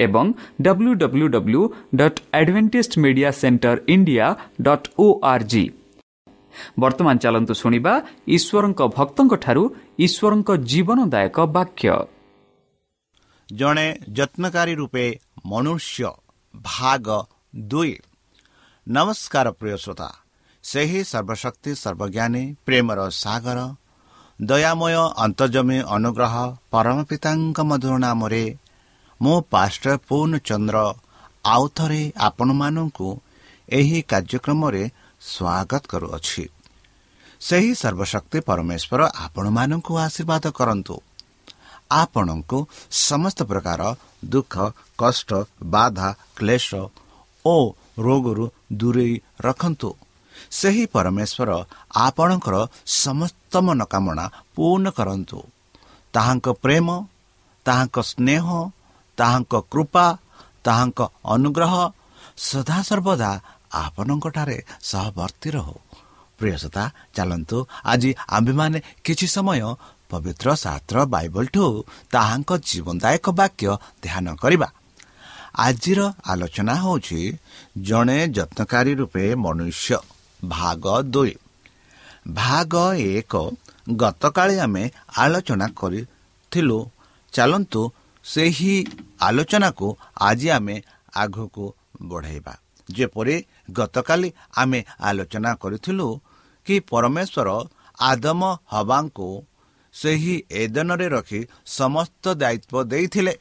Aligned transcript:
ଏବଂ 0.00 0.26
W 0.62 0.92
W 1.02 1.26
W 1.28 1.62
dot 1.94 2.18
Adventist 2.34 2.98
media 3.02 3.30
centre 3.40 3.76
India 3.88 4.26
dot 4.62 4.86
O 4.98 5.06
R 5.32 5.44
G 5.44 5.64
ବର୍ତ୍ତମାନ 6.78 7.16
ଚାଲନ୍ତୁ 7.18 7.54
ଶୁଣିବା 7.54 7.94
ଈଶ୍ୱରଙ୍କ 8.36 8.80
ଭକ୍ତଙ୍କଠାରୁ 8.96 9.62
ଈଶ୍ୱରଙ୍କ 9.98 10.50
ଜୀବନଦାୟକ 10.70 11.36
ବାକ୍ୟ। 11.56 11.90
ଜଣେ 13.48 13.88
ଯତ୍ନକାରୀ 14.12 14.74
ରୂପେ 14.74 15.04
ମନୁଷ୍ୟ 15.46 16.08
ଭାଗ 16.54 17.06
ଦୁଇ। 17.68 17.92
ନମସ୍କାର 18.86 19.46
ପ୍ରିୟ 19.50 19.76
ଶ୍ରୋତା। 19.76 20.08
ସେହି 20.64 21.00
ସର୍ବଶକ୍ତି 21.04 21.70
ସର୍ବଜ୍ଞାନୀ 21.82 22.44
ପ୍ରେମର 22.66 23.00
ସାଗର 23.22 23.58
ଦୟାମୟ 24.38 24.94
ଅନ୍ତର୍ଜମୀ 25.24 25.78
ଅନୁଗ୍ରହ 25.96 26.34
ପରମ 26.70 26.96
ପିତାଙ୍କ 27.10 27.58
ମଧୁର 27.70 27.94
ନାମରେ 27.98 28.44
ମୁଁ 29.22 29.36
ପାଷ୍ଟର 29.50 29.96
ପୂର୍ଣ୍ଣଚନ୍ଦ୍ର 30.08 30.78
ଆଉ 31.46 31.64
ଥରେ 31.76 32.02
ଆପଣମାନଙ୍କୁ 32.18 33.08
ଏହି 33.68 33.98
କାର୍ଯ୍ୟକ୍ରମରେ 34.02 34.82
ସ୍ୱାଗତ 35.22 35.82
କରୁଅଛି। 35.92 36.44
ସେହି 37.40 37.72
ସର୍ବଶକ୍ତି 37.74 38.38
ପରମେଶ୍ୱର 38.40 39.00
ଆପଣମାନଙ୍କୁ 39.24 39.92
ଆଶୀର୍ବାଦ 40.06 40.44
କରନ୍ତୁ। 40.58 40.96
ଆପଣଙ୍କୁ 41.90 42.58
ସମସ୍ତ 42.90 43.38
ପ୍ରକାର 43.42 43.80
ଦୁଃଖ 44.24 44.54
କଷ୍ଟ 44.98 45.30
ବାଧା 45.64 46.08
କ୍ଲେଶ 46.36 46.68
ଓ 47.44 47.56
ରୋଗରୁ 47.98 48.44
ଦୂରେଇ 48.72 49.14
ରଖନ୍ତୁ। 49.40 49.90
ସେହି 50.50 50.84
ପରମେଶ୍ୱର 50.86 51.50
ଆପଣଙ୍କର 52.06 52.56
ସମସ୍ତ 53.02 53.52
ମନୋକାମନା 53.66 54.24
ପୂର୍ଣ୍ଣ 54.56 54.86
କରନ୍ତୁ। 54.90 55.38
ତାହାଙ୍କ 56.14 56.46
ପ୍ରେମ 56.64 56.86
ତାହାଙ୍କ 57.66 57.96
ସ୍ନେହ 58.02 58.44
ତାହାଙ୍କ 59.16 59.54
କୃପା 59.72 60.06
ତାହାଙ୍କ 60.64 61.00
ଅନୁଗ୍ରହ 61.24 61.74
ସଦାସର୍ବଦା 62.48 63.30
ଆପଣଙ୍କଠାରେ 63.72 64.58
ସହବର୍ତ୍ତୀ 64.82 65.48
ରହୁ। 65.50 65.76
ପ୍ରିୟସତା 66.38 66.84
ଚାଲନ୍ତୁ 67.14 67.58
ଆଜି 67.84 68.10
ଆମ୍ଭେମାନେ 68.28 68.78
କିଛି 69.04 69.26
ସମୟ 69.26 69.60
ପବିତ୍ର 70.10 70.48
ଶାସ୍ତ୍ର 70.54 70.96
ବାଇବଲଠୁ 71.06 71.64
ତାହାଙ୍କ 72.12 72.50
ଜୀବନଦାୟକ 72.68 73.26
ବାକ୍ୟ 73.40 73.70
ଧ୍ୟାନ 74.02 74.26
କରିବା। 74.42 74.68
ଆଜିର 75.58 76.00
ଆଲୋଚନା 76.24 76.74
ହେଉଛି 76.74 77.20
ଜଣେ 77.82 78.18
ଯତ୍ନକାରୀ 78.28 78.92
ରୂପେ 78.94 79.24
ମନୁଷ୍ୟ 79.34 79.96
ଭାଗ 80.42 80.84
ଦୁଇ। 81.12 81.34
ଭାଗ 82.34 82.74
ଏକ 83.12 83.32
ଗତକାଳି 83.96 84.56
ଆମେ 84.58 84.84
ଆଲୋଚନା 85.16 85.66
କରିଥିଲୁ। 85.80 86.78
ଚାଲନ୍ତୁ 87.32 87.82
ସେହି 88.26 88.74
ଆଲୋଚନାକୁ 89.20 89.86
ଆଜି 90.28 90.48
ଆମେ 90.56 90.76
ଆଗକୁ 91.14 91.64
ବଢ଼ାଇବା। 92.10 92.54
ଯେପରି 92.88 93.36
ଗତକାଲି 93.76 94.28
ଆମେ 94.56 94.80
ଆଲୋଚନା 95.08 95.50
କରିଥିଲୁ 95.62 96.08
କି 96.66 96.76
ପରମେଶ୍ୱର 96.90 97.48
ଆଦମ 98.00 98.40
ହବାଙ୍କୁ 98.72 99.28
ସେହି 99.94 100.34
ଏଦନରେ 100.62 101.06
ରଖି 101.16 101.40
ସମସ୍ତ 101.78 102.24
ଦାୟିତ୍ୱ 102.42 102.88
ଦେଇଥିଲେ। 102.92 103.34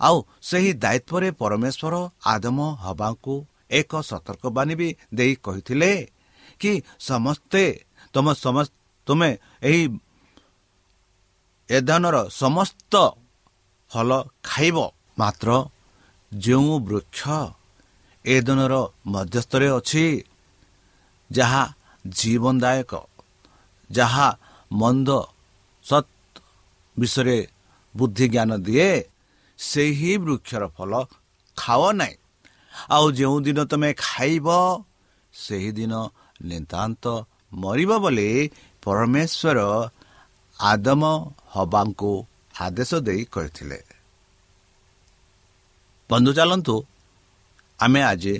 ଆଉ 0.00 0.16
ସେହି 0.48 0.72
ଦାୟିତ୍ୱରେ 0.84 1.28
ପରମେଶ୍ୱର 1.40 1.94
ଆଦମ 2.24 2.58
ହବାଙ୍କୁ 2.84 3.34
ଏକ 3.78 3.92
ସତର୍କବାଣୀ 4.10 4.74
ବି 4.80 4.88
ଦେଇ 5.14 5.32
କହିଥିଲେ 5.44 5.90
କି 6.60 6.72
ସମସ୍ତେ 7.00 7.64
ତୁମ 8.14 8.26
ତୁମେ 9.06 9.30
ଏହି 9.62 9.82
ଏଦନର 11.68 12.16
ସମସ୍ତ 12.32 12.94
ଫଲ 13.90 14.10
ଖାଇବ। 14.44 14.76
ମାତ୍ର 15.18 15.48
ଯେଉଁ 16.32 16.72
ବୃକ୍ଷ 16.86 17.20
ଏ 18.24 18.36
ଦିନର 18.46 18.74
ମଧ୍ୟସ୍ଥରେ 19.14 19.68
ଅଛି 19.78 20.04
ଯାହା 21.30 21.62
ଜୀବନଦାୟକ 22.04 22.92
ଯାହା 23.90 24.28
ମନ୍ଦ 24.70 25.08
ସତ୍ 25.84 26.10
ବିଷୟରେ 26.96 27.38
ବୁଦ୍ଧି 27.94 28.26
ଜ୍ଞାନ 28.34 28.50
ଦିଏ 28.66 28.90
ସେହି 29.58 30.12
ବୃକ୍ଷର 30.24 30.62
ଫଲ 30.76 30.92
ଖାଅ 31.56 31.82
ନାହିଁ। 32.00 32.16
ଆଉ 32.94 33.06
ଯେଉଁଦିନ 33.18 33.58
ତୁମେ 33.70 33.90
ଖାଇବ 34.04 34.46
ସେହିଦିନ 35.34 35.92
ନିତାନ୍ତ 36.48 37.04
ମରିବ 37.62 37.90
ବୋଲି 38.04 38.30
ପରମେଶ୍ୱର 38.82 39.58
ଆଦମ 40.60 41.02
ହବାଙ୍କୁ 41.54 42.12
ଆଦେଶ 42.58 42.90
ଦେଇ 43.06 43.22
କହିଥିଲେ 43.34 43.78
ବନ୍ଧୁ 46.10 46.30
ଚାଲନ୍ତୁ 46.38 46.74
ଆମେ 47.80 48.00
ଆଜି 48.02 48.34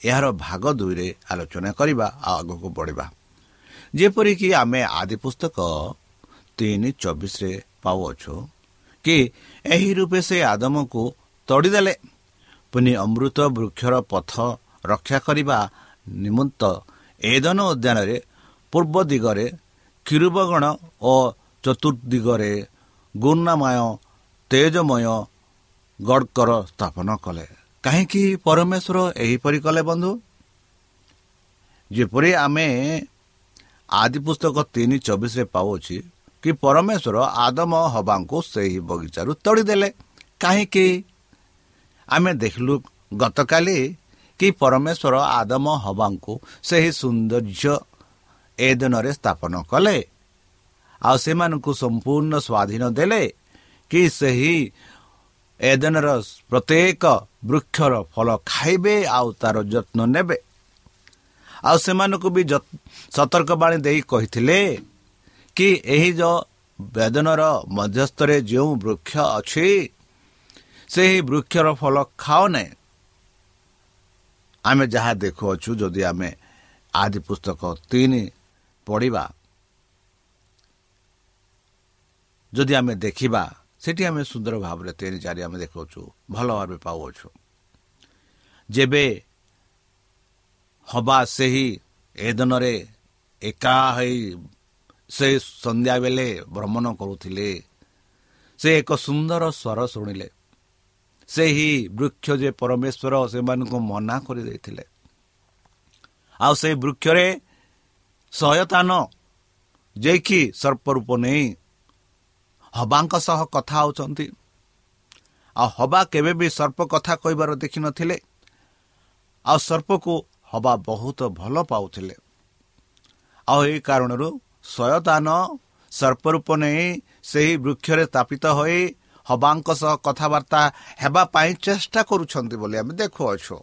ଏହାର 0.00 0.24
ଭାଗ 0.44 0.64
ଦୁଇରେ 0.78 1.08
ଆଲୋଚନା 1.30 1.70
କରିବା 1.78 2.06
ଆଉ 2.22 2.36
ଆଗକୁ 2.40 2.68
ବଢ଼ିବା। 2.76 3.06
ଯେପରିକି 3.94 4.48
ଆମେ 4.60 4.80
ଆଦି 5.00 5.16
ପୁସ୍ତକ 5.22 5.56
ତିନି 6.58 6.90
ଚବିଶରେ 7.02 7.52
ପାଉଅଛୁ 7.82 8.34
କି 9.04 9.16
ଏହି 9.64 9.90
ରୂପେ 9.98 10.20
ସେ 10.28 10.36
ଆଦମକୁ 10.52 11.02
ତଡ଼ିଦେଲେ। 11.48 11.94
ପୁଣି 12.72 12.92
ଅମୃତ 13.04 13.38
ବୃକ୍ଷର 13.56 13.94
ପଥ 14.12 14.32
ରକ୍ଷା 14.90 15.18
କରିବା 15.26 15.58
ନିମନ୍ତ 16.22 16.60
ଏଦନ 17.20 17.58
ଉଦ୍ୟାନରେ 17.72 18.16
ପୂର୍ବ 18.72 18.94
ଦିଗରେ 19.10 19.46
କ୍ଷୀରୁବଗଣ 20.06 20.64
ଓ 21.02 21.14
ଚତୁର୍ଦିଗରେ 21.64 22.52
ଗୁର୍ଣ୍ଣାମୟ 23.16 23.98
ତେଜମୟ 24.50 25.06
ଗଡ଼କର 26.00 26.50
ସ୍ଥାପନ 26.62 27.08
କଲେ। 27.16 27.46
କାହିଁକି 27.84 28.22
ପରମେଶ୍ୱର 28.36 28.98
ଏହିପରି 29.16 29.58
କଲେ 29.60 29.82
ବନ୍ଧୁ? 29.82 30.10
ଯେପରି 31.90 32.30
ଆମେ 32.34 32.66
ଆଦି 33.92 34.18
ପୁସ୍ତକ 34.18 34.56
ତିନି 34.74 34.96
ଚବିଶରେ 34.98 35.44
ପାଉଅଛି 35.44 35.96
କି 36.42 36.50
ପରମେଶ୍ୱର 36.52 37.16
ଆଦମ 37.44 37.72
ହବାଙ୍କୁ 37.94 38.38
ସେହି 38.42 38.78
ବଗିଚାରୁ 38.80 39.32
ତଡ଼ିଦେଲେ। 39.44 39.88
କାହିଁକି? 40.40 40.86
ଆମେ 42.08 42.30
ଦେଖିଲୁ 42.34 42.74
ଗତକାଲି 43.14 43.78
କି 44.40 44.48
ପରମେଶ୍ୱର 44.50 45.14
ଆଦମ 45.38 45.66
ହବାଙ୍କୁ 45.84 46.32
ସେହି 46.62 46.90
ସୌନ୍ଦର୍ଯ୍ୟ 46.92 47.74
ଏ 48.58 48.68
ଦିନରେ 48.74 49.12
ସ୍ଥାପନ 49.12 49.52
କଲେ। 49.62 49.96
ଆଉ 51.04 51.16
ସେମାନଙ୍କୁ 51.24 51.70
ସମ୍ପୂର୍ଣ୍ଣ 51.82 52.34
ସ୍ୱାଧୀନ 52.46 52.82
ଦେଲେ 52.98 53.22
କି 53.90 54.02
ସେହି 54.10 54.54
ଏଦିନର 55.60 56.08
ପ୍ରତ୍ୟେକ 56.50 57.04
ବୃକ୍ଷର 57.48 57.92
ଫଳ 58.12 58.28
ଖାଇବେ 58.50 58.96
ଆଉ 59.18 59.28
ତାର 59.40 59.56
ଯତ୍ନ 59.72 59.98
ନେବେ। 60.14 60.38
ଆଉ 61.64 61.76
ସେମାନଙ୍କୁ 61.84 62.28
ବି 62.36 62.42
ସତର୍କବାଣୀ 63.16 63.76
ଦେଇ 63.86 64.00
କହିଥିଲେ 64.10 64.60
କି 65.56 65.68
ଏହି 65.94 66.10
ବେଦନର 66.78 67.42
ମଧ୍ୟସ୍ଥରେ 67.76 68.36
ଯେଉଁ 68.50 68.70
ବୃକ୍ଷ 68.82 69.12
ଅଛି 69.38 69.68
ସେହି 70.90 71.18
ବୃକ୍ଷର 71.28 71.66
ଫଳ 71.80 71.96
ଖାଅ 72.18 72.44
ନାହିଁ। 72.54 72.70
ଆମେ 74.64 74.84
ଯାହା 74.86 75.12
ଦେଖୁଅଛୁ 75.22 75.70
ଯଦି 75.80 76.02
ଆମେ 76.10 76.30
ଆଦି 76.94 77.18
ପୁସ୍ତକ 77.26 77.60
ତିନି 77.90 78.22
ପଢ଼ିବା 78.86 79.24
ଯଦି 82.54 82.74
ଆମେ 82.74 82.94
ଦେଖିବା 82.94 83.42
ସେଠି 83.80 84.02
ଆମେ 84.04 84.22
ସୁନ୍ଦର 84.24 84.54
ଭାବରେ 84.58 84.92
ତିନି 84.92 85.18
ଚାରି 85.20 85.40
ଆମେ 85.42 85.56
ଦେଖାଉଛୁ 85.58 86.00
ଭଲ 86.30 86.48
ଭାବେ 86.58 86.76
ପାଉଅଛୁ 86.76 87.28
ଯେବେ 88.68 89.04
ହବା 90.88 91.18
ସେହି 91.36 91.66
ଏଦନରେ 92.16 92.74
ଏକା 93.42 93.76
ହୋଇ 93.96 94.16
ସେ 95.10 95.28
ସନ୍ଧ୍ୟାବେଳେ 95.64 96.28
ଭ୍ରମଣ 96.48 96.86
କରୁଥିଲେ 96.94 97.48
ସେ 98.60 98.70
ଏକ 98.78 98.90
ସୁନ୍ଦର 98.96 99.42
ସ୍ୱର 99.52 99.80
ଶୁଣିଲେ 99.86 100.28
ସେହି 101.28 101.70
ବୃକ୍ଷ 101.88 102.26
ଯେ 102.40 102.50
ପରମେଶ୍ୱର 102.60 103.14
ସେମାନଙ୍କୁ 103.32 103.78
ମନା 103.90 104.16
କରିଦେଇଥିଲେ 104.26 104.84
ଆଉ 106.40 106.54
ସେହି 106.54 106.74
ବୃକ୍ଷରେ 106.74 107.26
ଯାଇକି 109.96 110.40
ସର୍ପ 110.54 110.86
ରୂପ 110.90 111.10
ନେଇ 111.16 111.44
ହବାଙ୍କ 112.74 113.12
ସହ 113.26 113.40
କଥା 113.54 113.76
ହେଉଛନ୍ତି। 113.80 114.26
ଆଉ 115.56 115.68
ହବା 115.78 116.00
କେବେ 116.12 116.32
ବି 116.40 116.46
ସର୍ପ 116.50 116.78
କଥା 116.92 117.14
କହିବାର 117.22 117.50
ଦେଖିନଥିଲେ 117.54 118.16
ଆଉ 119.44 119.58
ସର୍ପକୁ 119.58 120.14
ହବା 120.52 120.72
ବହୁତ 120.88 121.18
ଭଲ 121.38 121.56
ପାଉଥିଲେ। 121.70 122.14
ଆଉ 123.48 123.60
ଏହି 123.66 123.80
କାରଣରୁ 123.80 124.28
ସୟତାନ 124.74 125.28
ସର୍ପ 125.92 126.24
ରୂପ 126.34 126.48
ନେଇ 126.62 126.84
ସେହି 127.22 127.52
ବୃକ୍ଷରେ 127.64 128.04
ସ୍ଥାପିତ 128.06 128.44
ହୋଇ 128.58 128.80
ହବାଙ୍କ 129.26 129.68
ସହ 129.80 129.92
କଥାବାର୍ତ୍ତା 130.06 130.60
ହେବା 131.02 131.22
ପାଇଁ 131.34 131.50
ଚେଷ୍ଟା 131.64 132.00
କରୁଛନ୍ତି 132.02 132.56
ବୋଲି 132.56 132.76
ଆମେ 132.78 132.92
ଦେଖୁଅଛୁ। 133.00 133.56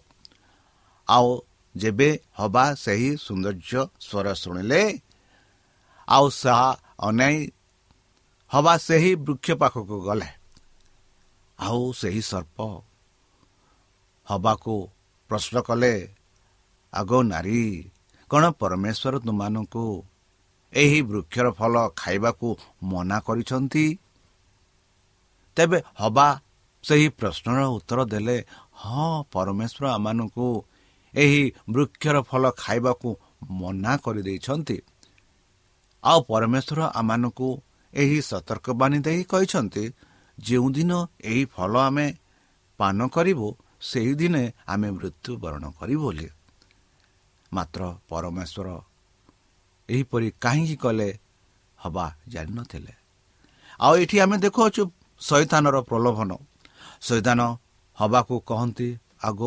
ଆଉ 1.07 1.29
ଯେବେ 1.75 2.09
ହବା 2.39 2.65
ସେହି 2.83 3.09
ସୌନ୍ଦର୍ଯ୍ୟ 3.25 3.81
ସ୍ୱର 3.99 4.27
ଶୁଣିଲେ 4.41 4.81
ଆଉ 6.07 6.25
ତାହା 6.41 6.69
ଅନାଇ 6.99 7.37
ହବା 8.51 8.74
ସେହି 8.77 9.12
ବୃକ୍ଷ 9.25 9.48
ପାଖକୁ 9.51 9.98
ଗଲେ। 10.08 10.29
ଆଉ 11.60 11.81
ସେହି 11.93 12.22
ସର୍ପ 12.22 12.58
ହବାକୁ 14.27 14.75
ପ୍ରଶ୍ନ 15.29 15.55
କଲେ 15.62 15.93
ଆଗ 16.93 17.12
ନାରୀ 17.24 17.62
କ'ଣ 18.31 18.43
ପରମେଶ୍ୱର 18.51 19.13
ତୁମମାନଙ୍କୁ 19.20 19.86
ଏହି 20.74 21.00
ବୃକ୍ଷର 21.01 21.48
ଫଳ 21.51 21.74
ଖାଇବାକୁ 21.98 22.48
ମନା 22.84 23.17
କରିଛନ୍ତି? 23.20 23.86
ତେବେ 25.58 25.77
ହବା 25.96 26.27
ସେହି 26.84 27.08
ପ୍ରଶ୍ନର 27.10 27.60
ଉତ୍ତର 27.77 28.00
ଦେଲେ 28.05 28.38
ହଁ 28.81 29.10
ପରମେଶ୍ୱର 29.34 29.84
ଆମମାନଙ୍କୁ 29.98 30.48
ଏହି 31.13 31.43
ବୃକ୍ଷର 31.70 32.15
ଫଳ 32.22 32.43
ଖାଇବାକୁ 32.58 33.10
ମନା 33.51 33.93
କରିଦେଇଛନ୍ତି। 33.98 34.77
ଆଉ 36.03 36.20
ପରମେଶ୍ୱର 36.22 36.79
ଆମମାନଙ୍କୁ 37.00 37.50
ଏହି 37.93 38.19
ସତର୍କବାଣୀ 38.21 38.98
ଦେଇ 39.00 39.21
କହିଛନ୍ତି 39.24 39.86
ଯେଉଁଦିନ 40.38 40.91
ଏହି 41.24 41.43
ଫଳ 41.45 41.74
ଆମେ 41.77 42.07
ପାନ 42.79 42.98
କରିବୁ 43.07 43.48
ସେହିଦିନେ 43.81 44.43
ଆମେ 44.67 44.89
ମୃତ୍ୟୁବରଣ 44.91 45.63
କରିବୁ 45.79 46.01
ବୋଲି। 46.03 46.27
ମାତ୍ର 47.51 47.81
ପରମେଶ୍ୱର 48.10 48.67
ଏହିପରି 49.89 50.27
କାହିଁକି 50.41 50.75
କଲେ 50.75 51.10
ହବା 51.79 52.05
ଜାଣିନଥିଲେ 52.27 52.93
ଆଉ 53.79 53.93
ଏଠି 53.98 54.17
ଆମେ 54.24 54.38
ଦେଖୁଅଛୁ 54.38 54.83
ଶୈତାନର 55.21 55.77
ପ୍ରଲୋଭନ। 55.81 56.31
ଶୈତାନ 57.01 57.39
ହବାକୁ 57.98 58.36
କହନ୍ତି 58.50 58.89
ଆଗ 59.24 59.41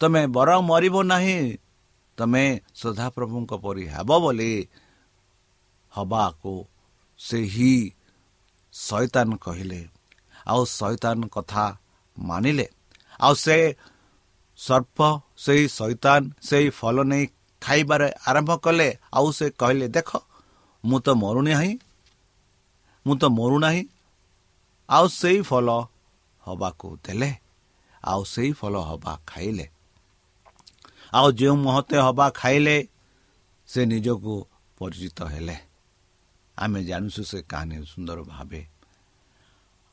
ତମେ 0.00 0.22
ବର 0.26 0.50
ମରିବ 0.60 0.96
ନାହିଁ 1.02 1.38
ତମେ 2.18 2.44
ସଦାପ୍ରଭୁଙ୍କ 2.74 3.52
ପରି 3.64 3.84
ହେବ 3.94 4.10
ବୋଲି 4.18 4.52
ହବାକୁ 5.92 6.52
ସେହି 7.21 7.73
ଶୈତାନ 8.73 9.29
କହିଲେ 9.37 9.81
ଆଉ 10.45 10.61
ଶୈତାନ 10.69 11.19
କଥା 11.27 11.65
ମାନିଲେ 12.17 12.67
ଆଉ 13.19 13.33
ସେ 13.35 13.57
ସର୍ପ 14.59 14.97
ସେହି 15.37 15.65
ଶୈତାନ 15.69 16.21
ସେହି 16.41 16.69
ଫଳ 16.69 16.95
ନେଇ 17.03 17.25
ଖାଇବାରେ 17.61 18.09
ଆରମ୍ଭ 18.27 18.51
କଲେ 18.57 18.89
ଆଉ 19.11 19.27
ସେ 19.31 19.45
କହିଲେ 19.59 19.87
ଦେଖ 19.87 20.09
ମୁଁ 20.83 20.97
ତ 20.99 21.07
ମରୁନାହିଁ 21.15 21.73
ମୁଁ 23.05 23.15
ତ 23.17 23.23
ମରୁନାହିଁ 23.37 23.83
ଆଉ 24.89 25.05
ସେଇ 25.11 25.39
ଫଳ 25.41 25.67
ହବାକୁ 26.43 26.87
ଦେଲେ 27.05 27.31
ଆଉ 28.03 28.21
ସେଇ 28.23 28.51
ଫଳ 28.51 28.73
ହବା 28.81 29.13
ଖାଇଲେ 29.27 29.65
ଆଉ 31.13 31.27
ଯେଉଁ 31.31 31.55
ମହତେ 31.57 31.97
ହବା 31.97 32.25
ଖାଇଲେ 32.31 32.77
ସେ 33.69 33.81
ନିଜକୁ 33.85 34.35
ପରିଚିତ 34.77 35.19
ହେଲେ 35.27 35.57
ଆମେ 36.58 36.80
ଜାଣୁଛୁ 36.88 37.22
ସେ 37.30 37.38
କାହାଣୀ 37.50 37.76
ସୁନ୍ଦର 37.92 38.18
ଭାବେ। 38.32 38.60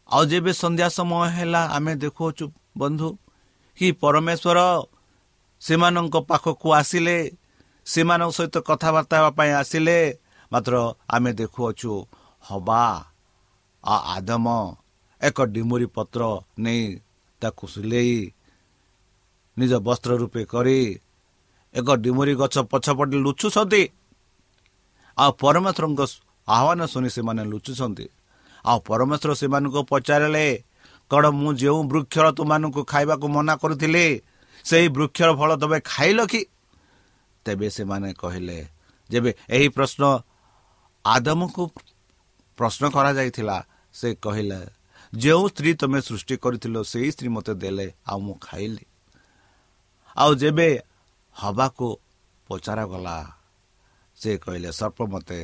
ଆଉ 0.09 0.23
ଯେବେ 0.31 0.51
ସନ୍ଧ୍ୟା 0.61 0.87
ସମୟ 0.97 1.23
ହେଲା 1.35 1.61
ଆମେ 1.75 1.93
ଦେଖୁଅଛୁ 2.03 2.45
ବନ୍ଧୁ 2.79 3.07
କି 3.77 3.87
ପରମେଶ୍ୱର 4.01 4.59
ସେମାନଙ୍କ 5.61 6.15
ପାଖକୁ 6.29 6.67
ଆସିଲେ 6.79 7.17
ସେମାନଙ୍କ 7.87 8.31
ସହିତ 8.37 8.55
କଥାବାର୍ତ୍ତା 8.67 9.15
ହେବା 9.19 9.31
ପାଇଁ 9.37 9.51
ଆସିଲେ 9.61 9.97
ମାତ୍ର 10.51 10.73
ଆମେ 11.15 11.31
ଦେଖୁଅଛୁ 11.39 11.91
ହବା 12.43 12.83
ଆଦମ 14.15 14.47
ଏକ 15.21 15.37
ଡିମୁରି 15.53 15.87
ପତ୍ର 15.95 16.21
ନେଇ 16.63 16.83
ତାକୁ 17.41 17.65
ସିଲେଇ 17.73 18.17
ନିଜ 19.57 19.73
ବସ୍ତ୍ର 19.87 20.11
ରୂପେ 20.21 20.41
କରି 20.53 20.79
ଏକ 21.75 21.87
ଡିମୁରି 22.03 22.33
ଗଛ 22.41 22.55
ପଛପଟେ 22.71 23.17
ଲୁଚୁଛନ୍ତି। 23.25 23.83
ଆଉ 25.17 25.31
ପରମେଶ୍ୱରଙ୍କ 25.41 26.01
ଆହ୍ୱାନ 26.49 26.81
ଶୁଣି 26.91 27.09
ସେମାନେ 27.15 27.43
ଲୁଚୁଛନ୍ତି। 27.51 28.05
ଆଉ 28.65 28.77
ପରମେଶ୍ୱର 28.89 29.31
ସେମାନଙ୍କୁ 29.41 29.81
ପଚାରିଲେ 29.91 30.47
କ'ଣ 31.11 31.23
ମୁଁ 31.39 31.51
ଯେଉଁ 31.61 31.79
ବୃକ୍ଷର 31.91 32.25
ତୁମାନଙ୍କୁ 32.37 32.81
ଖାଇବାକୁ 32.91 33.25
ମନା 33.35 33.53
କରୁଥିଲି 33.61 34.05
ସେହି 34.65 34.87
ବୃକ୍ଷର 34.95 35.29
ଫଳ 35.39 35.49
ତମେ 35.61 35.77
ଖାଇଲ 35.91 36.19
କି? 36.31 36.41
ତେବେ 37.45 37.67
ସେମାନେ 37.77 38.09
କହିଲେ 38.21 38.57
ଯେବେ 39.09 39.31
ଏହି 39.55 39.67
ପ୍ରଶ୍ନ 39.75 40.03
ଆଦମକୁ 41.05 41.63
ପ୍ରଶ୍ନ 42.57 42.83
କରାଯାଇଥିଲା 42.95 43.57
ସେ 43.93 44.07
କହିଲେ 44.25 44.59
ଯେଉଁ 45.13 45.43
ସ୍ତ୍ରୀ 45.49 45.71
ତୁମେ 45.81 45.99
ସୃଷ୍ଟି 46.01 46.35
କରିଥିଲ 46.43 46.75
ସେହି 46.91 47.09
ସ୍ତ୍ରୀ 47.11 47.29
ମୋତେ 47.35 47.53
ଦେଲେ 47.63 47.87
ଆଉ 48.11 48.19
ମୁଁ 48.25 48.35
ଖାଇଲି। 48.47 48.85
ଆଉ 50.15 50.31
ଯେବେ 50.41 50.69
ହବାକୁ 51.35 51.87
ପଚରାଗଲା 52.49 53.17
ସେ 54.17 54.31
କହିଲେ 54.43 54.69
ସର୍ପ 54.71 54.99
ମୋତେ 55.13 55.39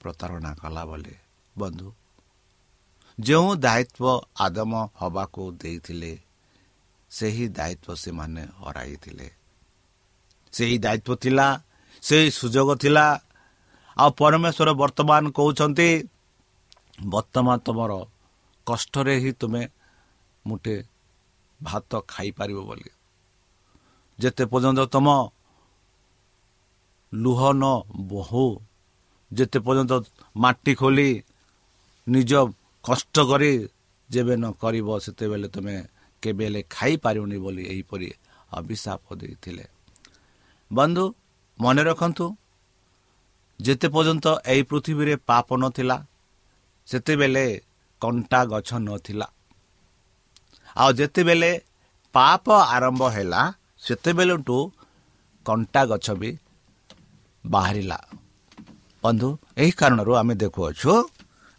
ପ୍ରତାରଣା 0.00 0.50
କଲା 0.54 0.82
ବୋଲି। 0.84 1.14
ବନ୍ଧୁ 1.56 1.88
ଯେଉଁ 3.18 3.50
ଦାୟିତ୍ୱ 3.56 4.24
ଆଦମ 4.40 4.72
ହବାକୁ 5.00 5.42
ଦେଇଥିଲେ 5.62 6.12
ସେହି 7.10 7.44
ଦାୟିତ୍ୱ 7.48 8.00
ସେମାନେ 8.02 8.42
ହରାଇଥିଲେ। 8.62 9.28
ସେହି 10.52 10.76
ଦାୟିତ୍ୱ 10.78 11.20
ଥିଲା 11.22 11.46
ସେହି 12.02 12.28
ସୁଯୋଗ 12.30 12.68
ଥିଲା। 12.82 13.06
ଆଉ 13.96 14.10
ପରମେଶ୍ୱର 14.18 14.68
ବର୍ତ୍ତମାନ 14.82 15.22
କହୁଛନ୍ତି 15.36 15.88
ବର୍ତ୍ତମାନ 17.06 17.56
ତୁମର 17.66 17.92
କଷ୍ଟରେ 18.66 19.14
ହିଁ 19.22 19.32
ତୁମେ 19.40 19.62
ମୁଠେ 20.46 20.76
ଭାତ 21.60 21.90
ଖାଇପାରିବ 22.08 22.58
ବୋଲି। 22.68 22.90
ଯେତେ 24.18 24.44
ପର୍ଯ୍ୟନ୍ତ 24.44 24.80
ତୁମ 24.94 25.06
ଲୁହ 27.12 27.40
ନ 27.52 27.64
ବହୁ 28.08 28.44
ଯେତେ 29.32 29.58
ପର୍ଯ୍ୟନ୍ତ 29.58 29.92
ମାଟି 30.36 30.72
ଖୋଲି 30.74 31.08
ନିଜ 32.06 32.32
କଷ୍ଟ 32.84 33.14
କରି 33.30 33.52
ଯେବେ 34.10 34.34
ନ 34.36 34.44
କରିବ 34.62 34.88
ସେତେବେଳେ 34.98 35.48
ତୁମେ 35.48 35.76
କେବେ 36.22 36.44
ହେଲେ 36.44 36.60
ଖାଇପାରିବନି 36.70 37.38
ବୋଲି 37.38 37.62
ଏହିପରି 37.72 38.08
ଅଭିଶାପ 38.52 39.04
ଦେଇଥିଲେ। 39.14 39.64
ବନ୍ଧୁ 40.70 41.04
ମନେ 41.58 41.82
ରଖନ୍ତୁ 41.82 42.26
ଯେତେ 43.60 43.86
ପର୍ଯ୍ୟନ୍ତ 43.88 44.26
ଏହି 44.46 44.62
ପୃଥିବୀରେ 44.62 45.14
ପାପ 45.30 45.48
ନଥିଲା 45.56 45.96
ସେତେବେଳେ 46.88 47.46
କଣ୍ଟା 48.02 48.40
ଗଛ 48.44 48.70
ନଥିଲା। 48.78 49.28
ଆଉ 50.76 50.90
ଯେତେବେଳେ 50.92 51.50
ପାପ 52.14 52.46
ଆରମ୍ଭ 52.74 53.02
ହେଲା 53.08 53.42
ସେତେବେଳଠୁ 53.78 54.58
କଣ୍ଟା 55.46 55.82
ଗଛ 55.84 56.06
ବି 56.10 56.30
ବାହାରିଲା। 57.44 57.98
ବନ୍ଧୁ 59.04 59.28
ଏହି 59.62 59.72
କାରଣରୁ 59.80 60.12
ଆମେ 60.20 60.34
ଦେଖୁଅଛୁ 60.42 60.92